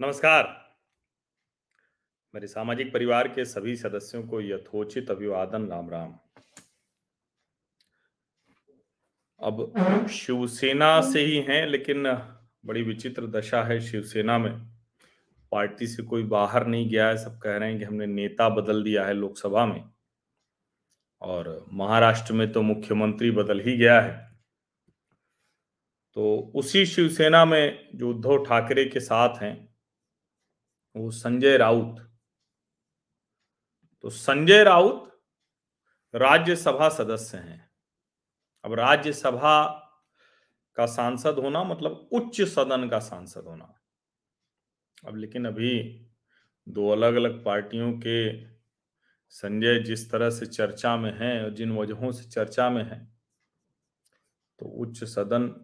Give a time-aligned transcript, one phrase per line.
[0.00, 0.74] नमस्कार।
[2.34, 6.18] मेरे सामाजिक परिवार के सभी सदस्यों को यथोचित अभिवादन, राम राम।
[9.40, 12.02] अब शिवसेना से ही हैं, लेकिन
[12.66, 14.66] बड़ी विचित्र दशा है शिवसेना में।
[15.52, 18.84] पार्टी से कोई बाहर नहीं गया है, सब कह रहे हैं कि हमने नेता बदल
[18.84, 19.90] दिया है लोकसभा में।
[21.20, 24.36] और महाराष्ट्र में तो मुख्यमंत्री बदल ही गया है।
[26.14, 29.75] तो उसी शिवसेना में जो उद्धव ठाकरे के साथ हैं
[30.96, 31.98] वो संजय राउत।
[34.04, 35.12] तो संजय राउत
[36.14, 37.70] राज्यसभा सदस्य हैं।
[38.64, 39.64] अब राज्यसभा
[40.76, 43.72] का सांसद होना मतलब उच्च सदन का सांसद होना।
[45.06, 45.78] अब लेकिन अभी
[46.66, 48.46] दो अलग अलग पार्टियों के
[49.32, 53.04] संजय जिस तरह से चर्चा में हैं और जिन वजहों से चर्चा में हैं
[54.60, 55.54] तो उच्च सदन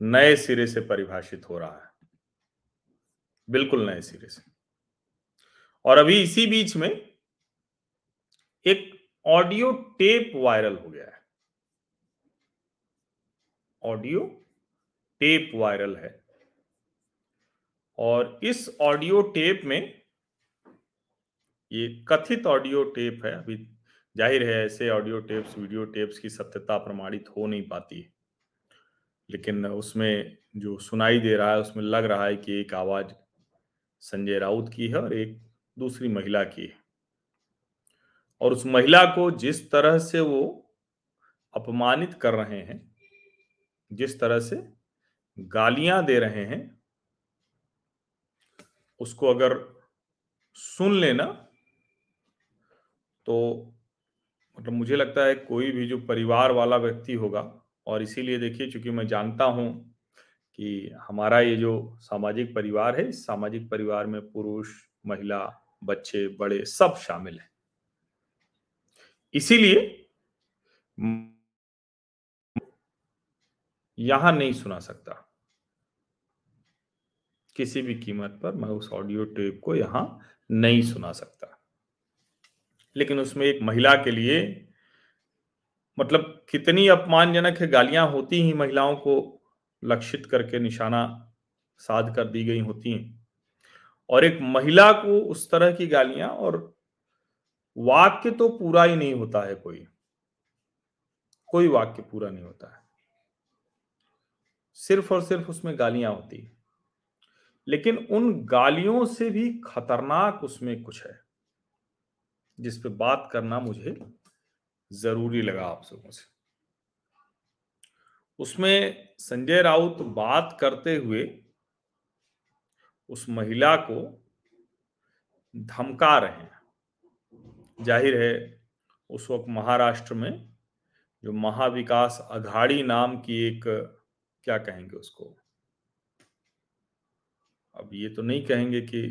[0.00, 1.85] नए सिरे से परिभाषित हो रहा है।
[3.48, 4.42] बिल्कुल नए सिरे से।
[5.84, 6.88] और अभी इसी बीच में
[8.66, 8.90] एक
[9.26, 11.20] ऑडियो टेप वायरल हो गया है।
[13.82, 14.20] ऑडियो
[15.20, 16.14] टेप वायरल है।
[17.98, 19.80] और इस ऑडियो टेप में
[21.72, 23.56] ये कथित ऑडियो टेप है। अभी
[24.16, 28.12] ज़ाहिर है ऐसे ऑडियो टेप्स, वीडियो टेप्स की सत्यता प्रमाणित हो नहीं पाती है।
[29.30, 33.12] लेकिन उसमें जो सुनाई दे रहा है, उसमें लग रहा है कि एक आवाज़
[34.02, 35.38] संजय राउत की है और एक
[35.76, 36.78] दूसरी महिला की है।
[38.40, 40.42] और उस महिला को जिस तरह से वो
[41.54, 42.80] अपमानित कर रहे हैं,
[43.90, 44.56] जिस तरह से
[45.38, 46.60] गालियाँ दे रहे हैं,
[49.00, 49.58] उसको अगर
[50.56, 51.24] सुन लेना
[53.26, 53.36] तो
[54.58, 57.40] मतलब मुझे लगता है कोई भी जो परिवार वाला व्यक्ति होगा,
[57.86, 59.95] और इसीलिए देखिए चूँकि मैं जानता हूँ
[60.58, 64.68] कि हमारा ये जो सामाजिक परिवार है, इस सामाजिक परिवार में पुरुष,
[65.06, 67.50] महिला, बच्चे, बड़े सब शामिल हैं।
[69.34, 70.02] इसीलिए
[73.98, 75.32] यहाँ नहीं सुना सकता।
[77.56, 81.62] किसी भी कीमत पर मैं उस ऑडियो टेप को यहाँ नहीं सुना सकता।
[82.96, 84.68] लेकिन उसमें एक महिला के लिए
[85.98, 89.42] मतलब कितनी अपमानजनक है गालियाँ होती ही महिलाओं को
[89.86, 91.32] लक्षित करके निशाना
[91.78, 93.26] साध कर दी गई होती हैं।
[94.10, 96.76] और एक महिला को उस तरह की गालियाँ, और
[97.76, 99.86] वाक्य तो पूरा ही नहीं होता है कोई।
[101.48, 102.82] कोई वाक्य पूरा नहीं होता है।
[104.74, 106.56] सिर्फ़ और सिर्फ़ उसमें गालियाँ होती है।
[107.66, 111.20] लेकिन उन गालियों से भी खतरनाक उसमें कुछ है,
[112.58, 113.96] जिस पे बात करना मुझे
[114.90, 116.35] ज़रूरी लगा आप सबों से।
[118.38, 121.24] उसमें संजय राउत बात करते हुए
[123.10, 124.00] उस महिला को
[125.54, 128.60] धमका रहे हैं। ज़ाहिर है,
[129.10, 130.48] उस वक्त महाराष्ट्र में
[131.24, 133.64] जो महाविकास अघाड़ी नाम की एक,
[134.46, 135.36] क्या कहेंगे उसको?
[137.76, 139.02] अब ये तो नहीं कहेंगे कि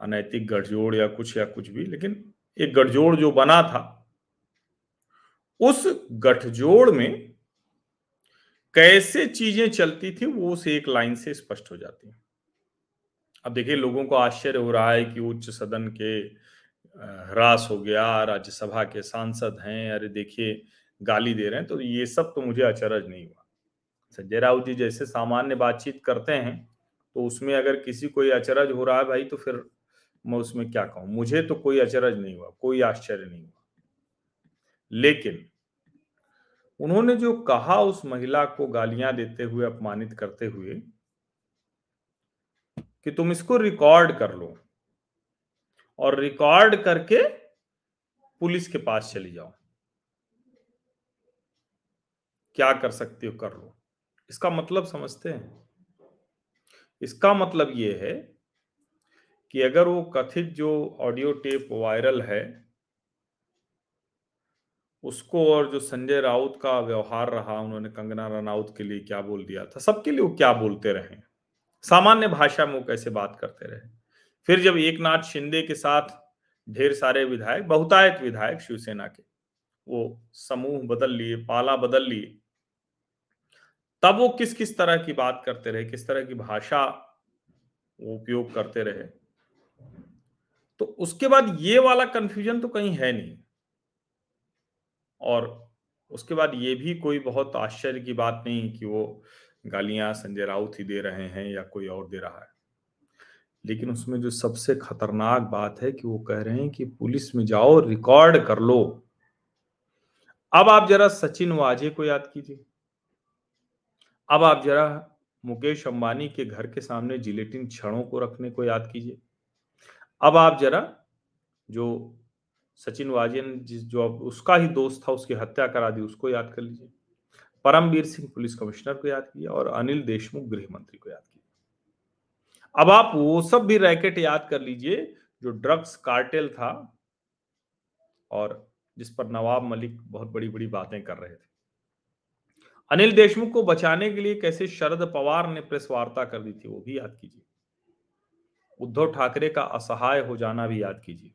[0.00, 4.08] अनैतिक गठजोड़ या कुछ या कुछ भी, लेकिन एक गठजोड़ जो बना था,
[5.60, 7.25] उस गठजोड़ में
[8.76, 12.14] कैसे चीज़ें चलती थी वो उस एक लाइन से स्पष्ट हो जाती है।
[13.44, 16.16] अब देखिए, लोगों को आश्चर्य हो रहा है कि उच्च सदन के
[17.30, 20.62] ह्रास हो गया, राज्यसभा के सांसद हैं, अरे देखिए,
[21.00, 23.44] गाली दे रहे हैं तो ये सब तो मुझे अचरज नहीं हुआ।
[24.18, 26.56] संजय राउत जी जैसे सामान्य बातचीत करते हैं
[27.16, 29.62] तो उसमें अगर किसी कोई अचरज हो रहा है भाई तो फिर
[30.24, 31.08] मैं उसमें क्या कहूँ?
[31.08, 33.62] मुझे तो कोई अचरज नहीं हुआ, कोई आश्चर्य नहीं हुआ।
[34.92, 35.44] लेकिन
[36.80, 40.74] उन्होंने जो कहा उस महिला को गालियाँ देते हुए, अपमानित करते हुए,
[42.78, 44.58] कि तुम इसको रिकॉर्ड कर लो
[45.98, 47.28] और रिकॉर्ड करके
[48.40, 49.52] पुलिस के पास चली जाओ।
[52.54, 53.32] क्या कर सकते हो?
[53.32, 53.76] कर लो।
[54.30, 55.68] इसका मतलब समझते हैं?
[57.02, 58.36] इसका मतलब यह है
[59.50, 62.65] कि अगर वो कथित जो ऑडियो टेप वायरल है
[65.06, 69.44] उसको और जो संजय राउत का व्यवहार रहा, उन्होंने कंगना रनौत के लिए क्या बोल
[69.46, 69.80] दिया था?
[69.80, 71.16] सबके लिए वो क्या बोलते रहे
[71.82, 73.80] सामान्य भाषा में वो कैसे बात करते रहे?
[74.46, 76.08] फिर जब एक नाथ शिंदे के साथ
[76.70, 79.22] ढेर सारे विधायक, बहुतायत विधायक शिवसेना के,
[79.88, 82.38] वो समूह बदल लिए, पाला बदल लिए,
[84.02, 85.84] तब वो किस किस तरह की बात करते रहे?
[85.84, 86.86] किस तरह की भाषा
[88.00, 89.04] वो उपयोग करते रहे?
[90.78, 93.38] तो उसके बाद ये वाला कंफ्यूजन तो कहीं है नहीं।
[95.20, 95.70] और
[96.10, 99.22] उसके बाद ये भी कोई बहुत आश्चर्य की बात नहीं कि वो
[99.66, 102.56] गालियाँ संजय राउत ही दे रहे हैं या कोई और दे रहा है।
[103.66, 107.46] लेकिन उसमें जो सबसे खतरनाक बात है कि वो कह रहे हैं कि पुलिस में
[107.46, 109.06] जाओ, रिकॉर्ड कर लो।
[110.54, 112.64] अब आप जरा सचिन वाजे को याद कीजिए।
[114.30, 115.10] अब आप जरा
[115.44, 119.18] मुकेश अंबानी के घर के सामने जिलेटिन क्षणों को रखने को याद कीजिए।
[120.22, 120.96] अब आप जरा
[121.70, 122.16] जो
[122.76, 126.62] सचिन वाजियन जिस जो उसका ही दोस्त था, उसकी हत्या करा दी, उसको याद कर
[126.62, 126.88] लीजिए।
[127.64, 132.82] परमवीर सिंह पुलिस कमिश्नर को याद किया और अनिल देशमुख गृह मंत्री को याद किया।
[132.82, 136.98] अब आप वो सब भी रैकेट याद कर लीजिए, जो ड्रग्स कार्टेल था
[138.30, 141.46] और जिस पर नवाब मलिक बहुत बड़ी बड़ी बातें कर रहे थे।
[142.90, 146.68] अनिल देशमुख को बचाने के लिए कैसे शरद पवार ने प्रेस वार्ता कर दी थी,
[146.68, 147.42] वो भी याद कीजिए।
[148.80, 151.32] उद्धव ठाकरे का असहाय हो जाना भी याद कीजिए।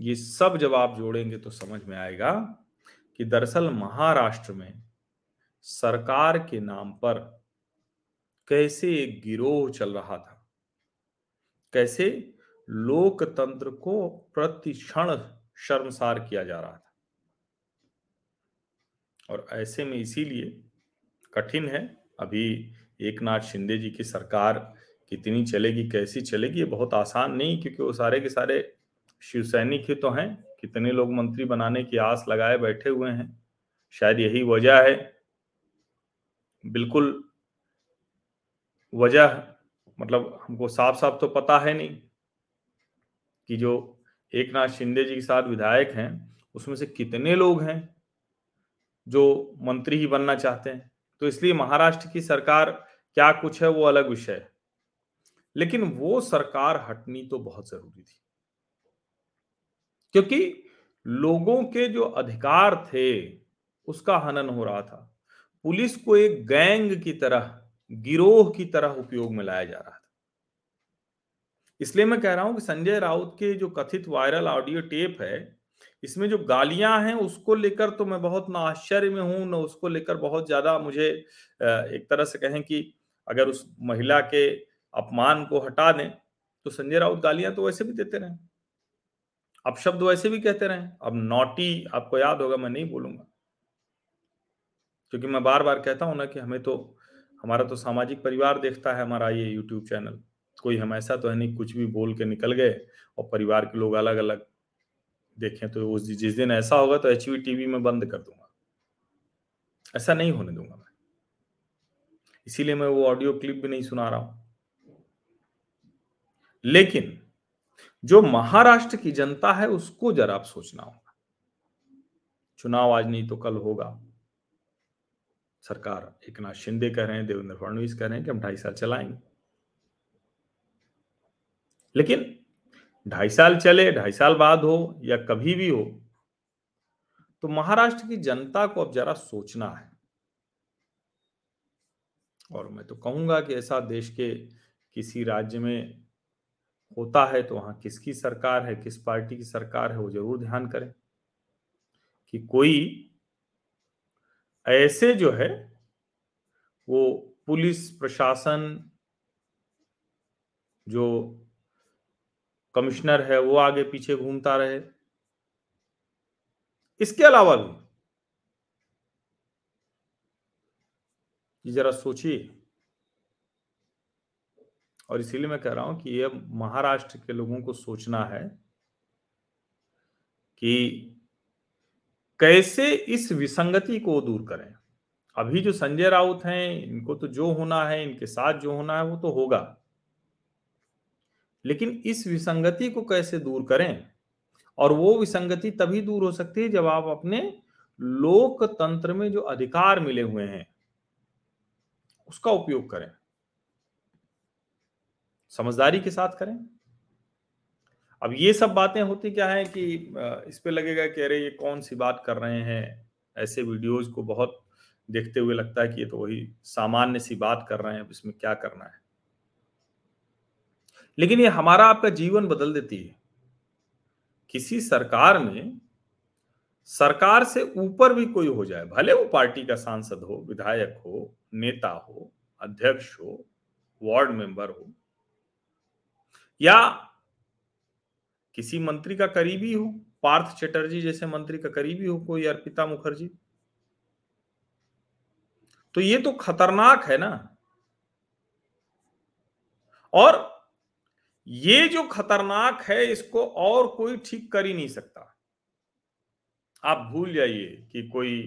[0.00, 2.32] ये सब जब आप जोड़ेंगे तो समझ में आएगा
[3.16, 4.82] कि दरअसल महाराष्ट्र में
[5.62, 7.42] सरकार के नाम पर
[8.48, 10.50] कैसे एक गिरोह चल रहा था।
[11.72, 12.34] कैसे
[12.70, 15.18] लोकतंत्र को प्रतिक्षण
[15.56, 16.96] शर्मसार किया जा रहा था।
[19.30, 20.64] और ऐसे में इसीलिए
[21.34, 24.74] कठिन है। अभी एक नाथ शिंदे जी की सरकार
[25.08, 28.76] कितनी चलेगी, कैसी चलेगी, ये बहुत आसान नहीं, क्योंकि वो सारे के सारे
[29.22, 33.42] शिव सैनिक ही तो हैं। कितने लोग मंत्री बनाने की आस लगाए बैठे हुए हैं।
[33.90, 35.20] शायद यही वजह है।
[36.66, 37.24] बिल्कुल
[38.94, 39.42] वजह
[40.00, 41.96] मतलब हमको साफ़ साफ़ तो पता है नहीं
[43.48, 44.02] कि जो
[44.34, 47.96] एक नाथ शिंदे जी के साथ विधायक हैं, उसमें से कितने लोग हैं
[49.08, 50.90] जो मंत्री ही बनना चाहते हैं।
[51.20, 52.70] तो इसलिए महाराष्ट्र की सरकार
[53.14, 54.52] क्या कुछ है वो अलग विषय है।
[55.56, 58.20] लेकिन वो सरकार हटनी तो बहुत ज़रूरी थी।
[60.14, 60.38] क्योंकि
[61.06, 63.38] लोगों के जो अधिकार थे,
[63.88, 65.06] उसका हनन हो रहा था।
[65.64, 67.50] पुलिस को एक गैंग की तरह,
[67.90, 69.96] गिरोह की तरह उपयोग में लाया जा रहा था।
[71.80, 75.58] इसलिए मैं कह रहा हूँ कि संजय राउत के जो कथित वायरल ऑडियो टेप है,
[76.02, 79.88] इसमें जो गालियाँ हैं, उसको लेकर तो मैं बहुत ना आश्चर्य में हूँ, ना उसको
[79.88, 82.82] लेकर बहुत ज़्यादा मुझे एक तरह से कहें कि
[83.26, 84.46] अगर उस महिला के
[84.94, 86.10] अपमान को हटा दें
[86.66, 88.30] तो संजय राउत गालियाँ तो वैसे भी देते रहे।
[89.66, 93.26] अब शब्द वैसे भी कहते रहे, अब नोटी आपको याद होगा, मैं नहीं बोलूँगा।
[95.12, 96.96] क्योंकि मैं बार बार कहता हूँ ना कि हमें तो
[97.44, 100.20] हमारा तो सामाजिक परिवार देखता है, हमारा ये यूट्यूब चैनल
[100.62, 102.70] कोई हम ऐसा तो है नहीं, कुछ भी बोल के निकल गए
[103.18, 104.44] और परिवार के लोग अलग अलग
[105.38, 108.50] देखें तो उस जिस दिन ऐसा होगा तो एच टीवी में बंद कर दूँगा।
[109.96, 110.84] ऐसा नहीं होने दूँगा मैं।
[112.46, 114.38] इसीलिए मैं वो ऑडियो क्लिप भी नहीं सुना रहा हूँ।
[116.64, 117.19] लेकिन
[118.04, 121.14] जो महाराष्ट्र की जनता है, उसको जरा आप सोचना होगा।
[122.58, 123.90] चुनाव आज नहीं तो कल होगा।
[125.64, 128.56] सरकार एक नाथ शिंदे कह रहे हैं, देवेंद्र फडणवीस कह रहे हैं कि हम ढाई
[128.56, 129.18] साल चलाएँगे।
[131.94, 132.38] लेकिन
[133.08, 135.84] ढाई साल चले, ढाई साल बाद हो या कभी भी हो
[137.42, 139.90] तो महाराष्ट्र की जनता को अब जरा सोचना है।
[142.52, 144.34] और मैं तो कहूँगा कि ऐसा देश के
[144.96, 146.04] किसी राज्य में
[146.96, 150.68] होता है तो वहाँ किसकी सरकार है, किस पार्टी की सरकार है, वो ज़रूर ध्यान
[150.68, 150.92] करें
[152.34, 153.06] कि कोई
[154.66, 155.48] ऐसे जो है,
[156.88, 158.90] वो पुलिस, प्रशासन
[160.86, 161.06] जो
[162.74, 164.80] कमिश्नर है, वो आगे पीछे घूमता रहे।
[167.00, 167.80] इसके अलावा भी
[171.64, 172.59] जरा सोचिए।
[175.10, 178.48] और इसीलिए मैं कह रहा हूँ कि यह महाराष्ट्र के लोगों को सोचना है
[180.58, 180.90] कि
[182.40, 184.74] कैसे इस विसंगति को दूर करें।
[185.36, 189.04] अभी जो संजय राउत हैं, इनको तो जो होना है, इनके साथ जो होना है,
[189.04, 189.76] वो तो होगा।
[191.64, 194.10] लेकिन इस विसंगति को कैसे दूर करें?
[194.78, 197.62] और वो विसंगति तभी दूर हो सकती है जब आप अपने
[198.00, 200.74] लोकतंत्र में जो अधिकार मिले हुए हैं,
[202.28, 203.19] उसका उपयोग करें।
[205.52, 206.58] समझदारी के साथ करें।
[208.22, 209.84] अब ये सब बातें होती क्या है कि
[210.48, 213.10] इस पे लगेगा कि अरे, ये कौन सी बात कर रहे हैं?
[213.36, 214.58] ऐसे वीडियोस को बहुत
[215.08, 218.10] देखते हुए लगता है कि ये तो वही सामान्य सी बात कर रहे हैं, अब
[218.10, 218.98] इसमें क्या करना है?
[221.18, 223.14] लेकिन ये हमारा आपका जीवन बदल देती है।
[224.54, 225.80] किसी सरकार में,
[226.88, 231.34] सरकार से ऊपर भी कोई हो जाए, भले वो पार्टी का सांसद हो, विधायक हो,
[231.54, 232.30] नेता हो,
[232.60, 233.44] अध्यक्ष हो,
[234.02, 234.92] वार्ड मेंबर हो
[236.60, 236.80] या
[238.58, 239.86] किसी मंत्री का करीबी हो,
[240.22, 243.30] पार्थ चटर्जी जैसे मंत्री का करीबी हो, कोई अर्पिता मुखर्जी।
[245.94, 247.56] तो ये तो खतरनाक है ना।
[250.12, 250.48] और
[251.46, 255.26] ये जो खतरनाक है, इसको और कोई ठीक कर ही नहीं सकता।
[256.84, 258.40] आप भूल जाइए कि कोई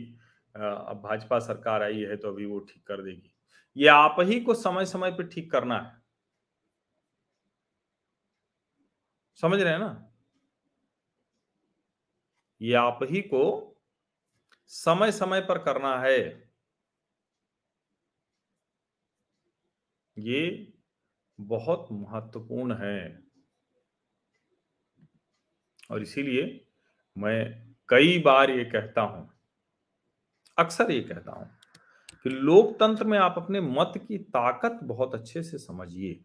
[0.55, 3.33] अब भाजपा सरकार आई है तो अभी वो ठीक कर देगी।
[3.75, 6.02] ये आप ही को समय समय पर ठीक करना है।
[9.39, 10.09] समझ रहे हैं ना?
[12.61, 13.43] ये आप ही को
[14.71, 16.19] समय समय पर करना है।
[20.17, 20.73] ये
[21.39, 23.23] बहुत महत्वपूर्ण है।
[25.91, 26.43] और इसीलिए
[27.17, 27.37] मैं
[27.89, 29.29] कई बार ये कहता हूँ,
[30.57, 31.49] अक्सर ये कहता हूँ
[32.23, 36.19] कि लोकतंत्र में आप अपने मत की ताकत बहुत अच्छे से समझिए।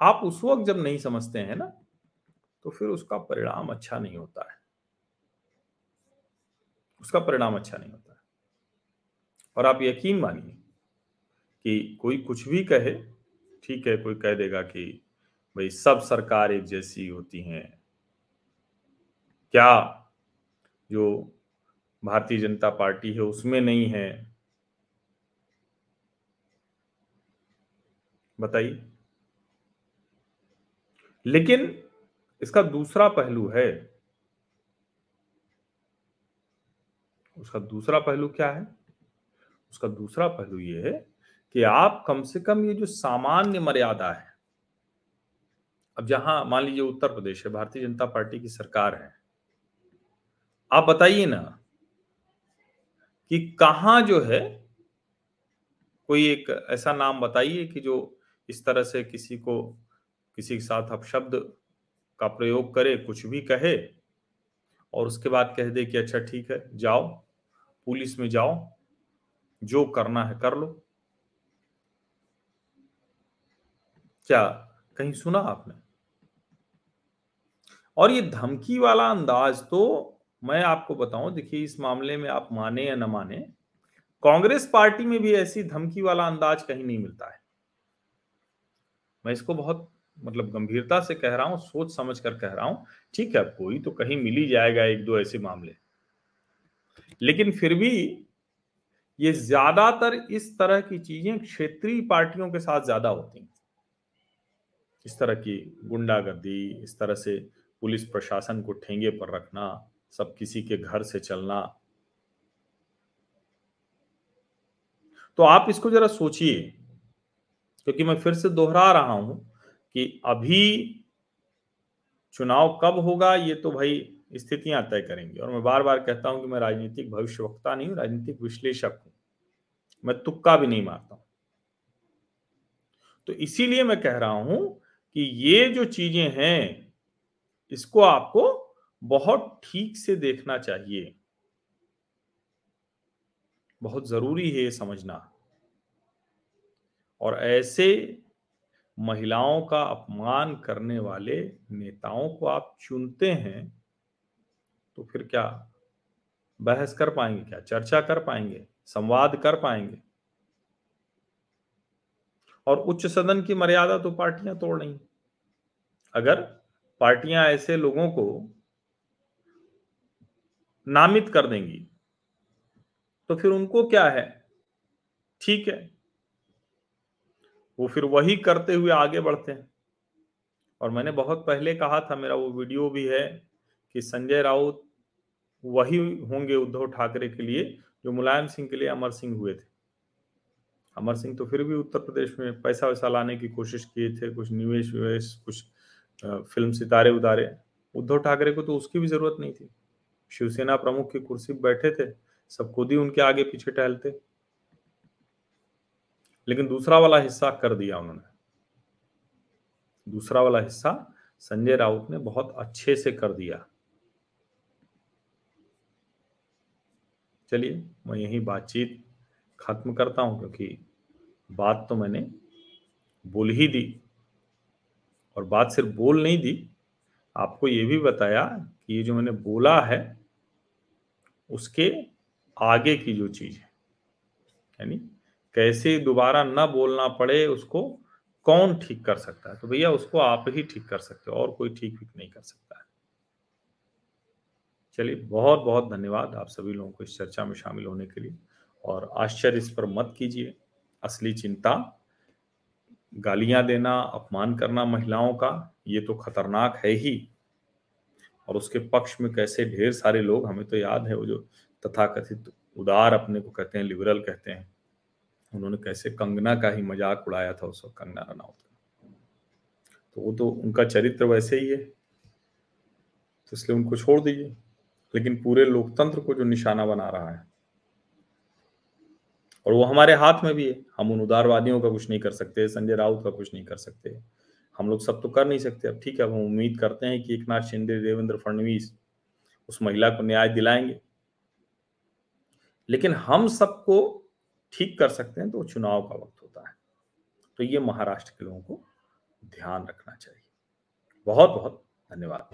[0.00, 1.72] आप उस वक्त जब नहीं समझते हैं ना
[2.64, 4.60] तो फिर उसका परिणाम अच्छा नहीं होता है।
[7.00, 8.18] उसका परिणाम अच्छा नहीं होता है।
[9.56, 10.56] और आप यकीन मानिए
[11.64, 12.94] कि कोई कुछ भी कहे,
[13.62, 15.06] ठीक है, कोई कह देगा कि
[15.56, 17.80] भाई सब सरकार एक जैसी होती हैं।
[19.52, 19.96] क्या
[20.90, 21.32] जो
[22.04, 24.36] भारतीय जनता पार्टी है उसमें नहीं है?
[28.40, 28.82] बताइए।
[31.26, 31.82] लेकिन
[32.42, 33.68] इसका दूसरा पहलू है।
[37.36, 38.66] उसका दूसरा पहलू क्या है?
[39.72, 40.92] उसका दूसरा पहलू यह है
[41.54, 44.28] कि आप कम से कम ये जो सामान्य मर्यादा है,
[45.96, 49.12] अब जहाँ मान लीजिए उत्तर प्रदेश है, भारतीय जनता पार्टी की सरकार है,
[50.70, 51.40] आप बताइए ना
[53.30, 54.40] कि कहा जो है,
[56.08, 57.96] कोई एक ऐसा नाम बताइए कि जो
[58.48, 59.62] इस तरह से किसी को,
[60.38, 61.34] किसी के साथ अब शब्द
[62.20, 63.76] का प्रयोग करे, कुछ भी कहे
[64.94, 67.08] और उसके बाद कह दे कि अच्छा ठीक है, जाओ,
[67.86, 68.68] पुलिस में जाओ,
[69.62, 70.66] जो करना है कर लो।
[74.26, 74.42] क्या
[74.96, 75.74] कहीं सुना आपने?
[77.96, 79.80] और ये धमकी वाला अंदाज तो
[80.44, 83.36] मैं आपको बताऊँ, देखिए, इस मामले में आप माने या न माने,
[84.22, 87.40] कांग्रेस पार्टी में भी ऐसी धमकी वाला अंदाज कहीं नहीं मिलता है।
[89.24, 89.88] मैं इसको बहुत
[90.22, 92.84] मतलब गंभीरता से कह रहा हूँ, सोच समझ कर कह रहा हूँ,
[93.14, 95.74] ठीक है, कोई तो कहीं मिल ही जाएगा एक दो ऐसे मामले।
[97.20, 97.90] लेकिन फिर भी
[99.18, 103.48] ये ज़्यादातर इस तरह की चीज़ें क्षेत्रीय पार्टियों के साथ ज़्यादा होती हैं।
[105.06, 107.38] इस तरह की गुंडागर्दी, इस तरह से
[107.82, 111.60] पुलिस प्रशासन को ठेंगे पर रखना, सब किसी के घर से चलना।
[115.38, 116.60] तो आप इसको जरा सोचिए,
[117.86, 119.49] क्योंकि मैं फिर से दोहरा रहा हूँ
[119.94, 120.96] कि अभी
[122.32, 126.40] चुनाव कब होगा, ये तो भाई स्थितियाँ तय करेंगी। और मैं बार बार कहता हूँ
[126.40, 129.12] कि मैं राजनीतिक भविष्यवक्ता नहीं हूँ, राजनीतिक विश्लेषक हूँ।
[130.04, 131.24] मैं तुक्का भी नहीं मारता हूँ।
[133.26, 134.80] तो इसीलिए मैं कह रहा हूँ
[135.14, 136.92] कि ये जो चीज़ें हैं,
[137.70, 141.14] इसको आपको बहुत ठीक से देखना चाहिए।
[143.82, 145.32] बहुत ज़रूरी है ये समझना।
[147.20, 148.18] और ऐसे
[149.00, 153.82] महिलाओं का अपमान करने वाले नेताओं को आप चुनते हैं
[154.96, 155.72] तो फिर क्या
[156.60, 160.02] बहस कर पाएँगे, क्या चर्चा कर पाएँगे, संवाद कर पाएँगे?
[162.66, 165.00] और उच्च सदन की मर्यादा तो पार्टियाँ तोड़ रही
[166.14, 166.40] अगर
[167.00, 168.54] पार्टियाँ ऐसे लोगों को
[170.88, 171.88] नामित कर देंगी
[173.28, 174.44] तो फिर उनको क्या है?
[175.40, 175.99] ठीक है
[177.80, 179.68] वो फिर वही करते हुए आगे बढ़ते हैं।
[180.80, 183.26] और मैंने बहुत पहले कहा था, मेरा वो वीडियो भी है
[183.94, 184.82] कि संजय राउत
[185.64, 187.64] वही होंगे उद्धव ठाकरे के लिए
[188.04, 189.68] जो मुलायम सिंह के लिए अमर सिंह हुए थे।
[190.96, 194.34] अमर सिंह तो फिर भी उत्तर प्रदेश में पैसा वैसा लाने की कोशिश किए थे,
[194.34, 195.64] कुछ निवेश विवेश, कुछ
[196.24, 197.50] फ़िल्म सितारे उतारे।
[197.94, 199.68] उद्धव ठाकरे को तो उसकी भी ज़रूरत नहीं थी।
[200.32, 202.10] शिवसेना प्रमुख की कुर्सी बैठे थे
[202.50, 204.10] सब खुद ही उनके आगे पीछे टहलते।
[206.50, 208.28] लेकिन दूसरा वाला हिस्सा कर दिया उन्होंने।
[210.06, 210.92] दूसरा वाला हिस्सा
[211.42, 213.64] संजय राउत ने बहुत अच्छे से कर दिया।
[217.52, 219.02] चलिए, मैं यही बातचीत
[219.58, 220.78] खत्म करता हूँ क्योंकि
[221.50, 222.20] बात तो मैंने
[223.24, 224.00] बोल ही दी
[225.36, 226.70] और बात सिर्फ़ बोल नहीं दी,
[227.36, 228.44] आपको ये भी बताया
[228.86, 230.20] कि ये जो मैंने बोला है,
[231.50, 231.90] उसके
[232.56, 233.70] आगे की जो चीज़ है,
[234.78, 235.00] यानी
[235.54, 238.00] कैसे दोबारा न बोलना पड़े, उसको
[238.44, 239.56] कौन ठीक कर सकता है?
[239.56, 242.40] तो भैया, उसको आप ही ठीक कर सकते हो, और कोई ठीक भी नहीं कर
[242.40, 242.84] सकता है।
[244.98, 248.36] चलिए बहुत बहुत धन्यवाद आप सभी लोगों को इस चर्चा में शामिल होने के लिए,
[248.84, 250.54] और आश्चर्य इस पर मत कीजिए।
[251.02, 252.00] असली चिंता,
[253.14, 257.28] गालियाँ देना, अपमान करना महिलाओं का, ये तो खतरनाक है ही।
[258.48, 261.38] और उसके पक्ष में कैसे ढेर सारे लोग, हमें तो याद है, वो जो
[261.82, 264.79] तथाकथित उदार अपने को कहते हैं लिबरल कहते हैं
[265.52, 268.54] उन्होंने कैसे कंगना का ही मज़ाक उड़ाया था उस वक्त, कंगना रनावत
[270.16, 274.56] तो वो तो उनका चरित्र वैसे ही है तो इसलिए उनको छोड़ दीजिए।
[275.14, 277.42] लेकिन पूरे लोकतंत्र को जो निशाना बना रहा है,
[279.66, 282.66] और वो हमारे हाथ में भी है, हम उन उदारवादियों का कुछ नहीं कर सकते,
[282.68, 284.16] संजय राउत का कुछ नहीं कर सकते।
[284.78, 287.22] हम लोग सब तो कर नहीं सकते। अब ठीक है, अब हम उम्मीद करते हैं
[287.22, 288.92] कि एक नाथ शिंदे, देवेंद्र फडणवीस
[289.68, 291.00] उस महिला को न्याय दिलाएँगे।
[292.88, 293.98] लेकिन हम सबको
[294.72, 296.74] ठीक कर सकते हैं तो चुनाव का वक्त होता है।
[297.58, 298.80] तो ये महाराष्ट्र के लोगों को
[299.44, 300.42] ध्यान रखना चाहिए।
[301.26, 302.48] बहुत बहुत धन्यवाद।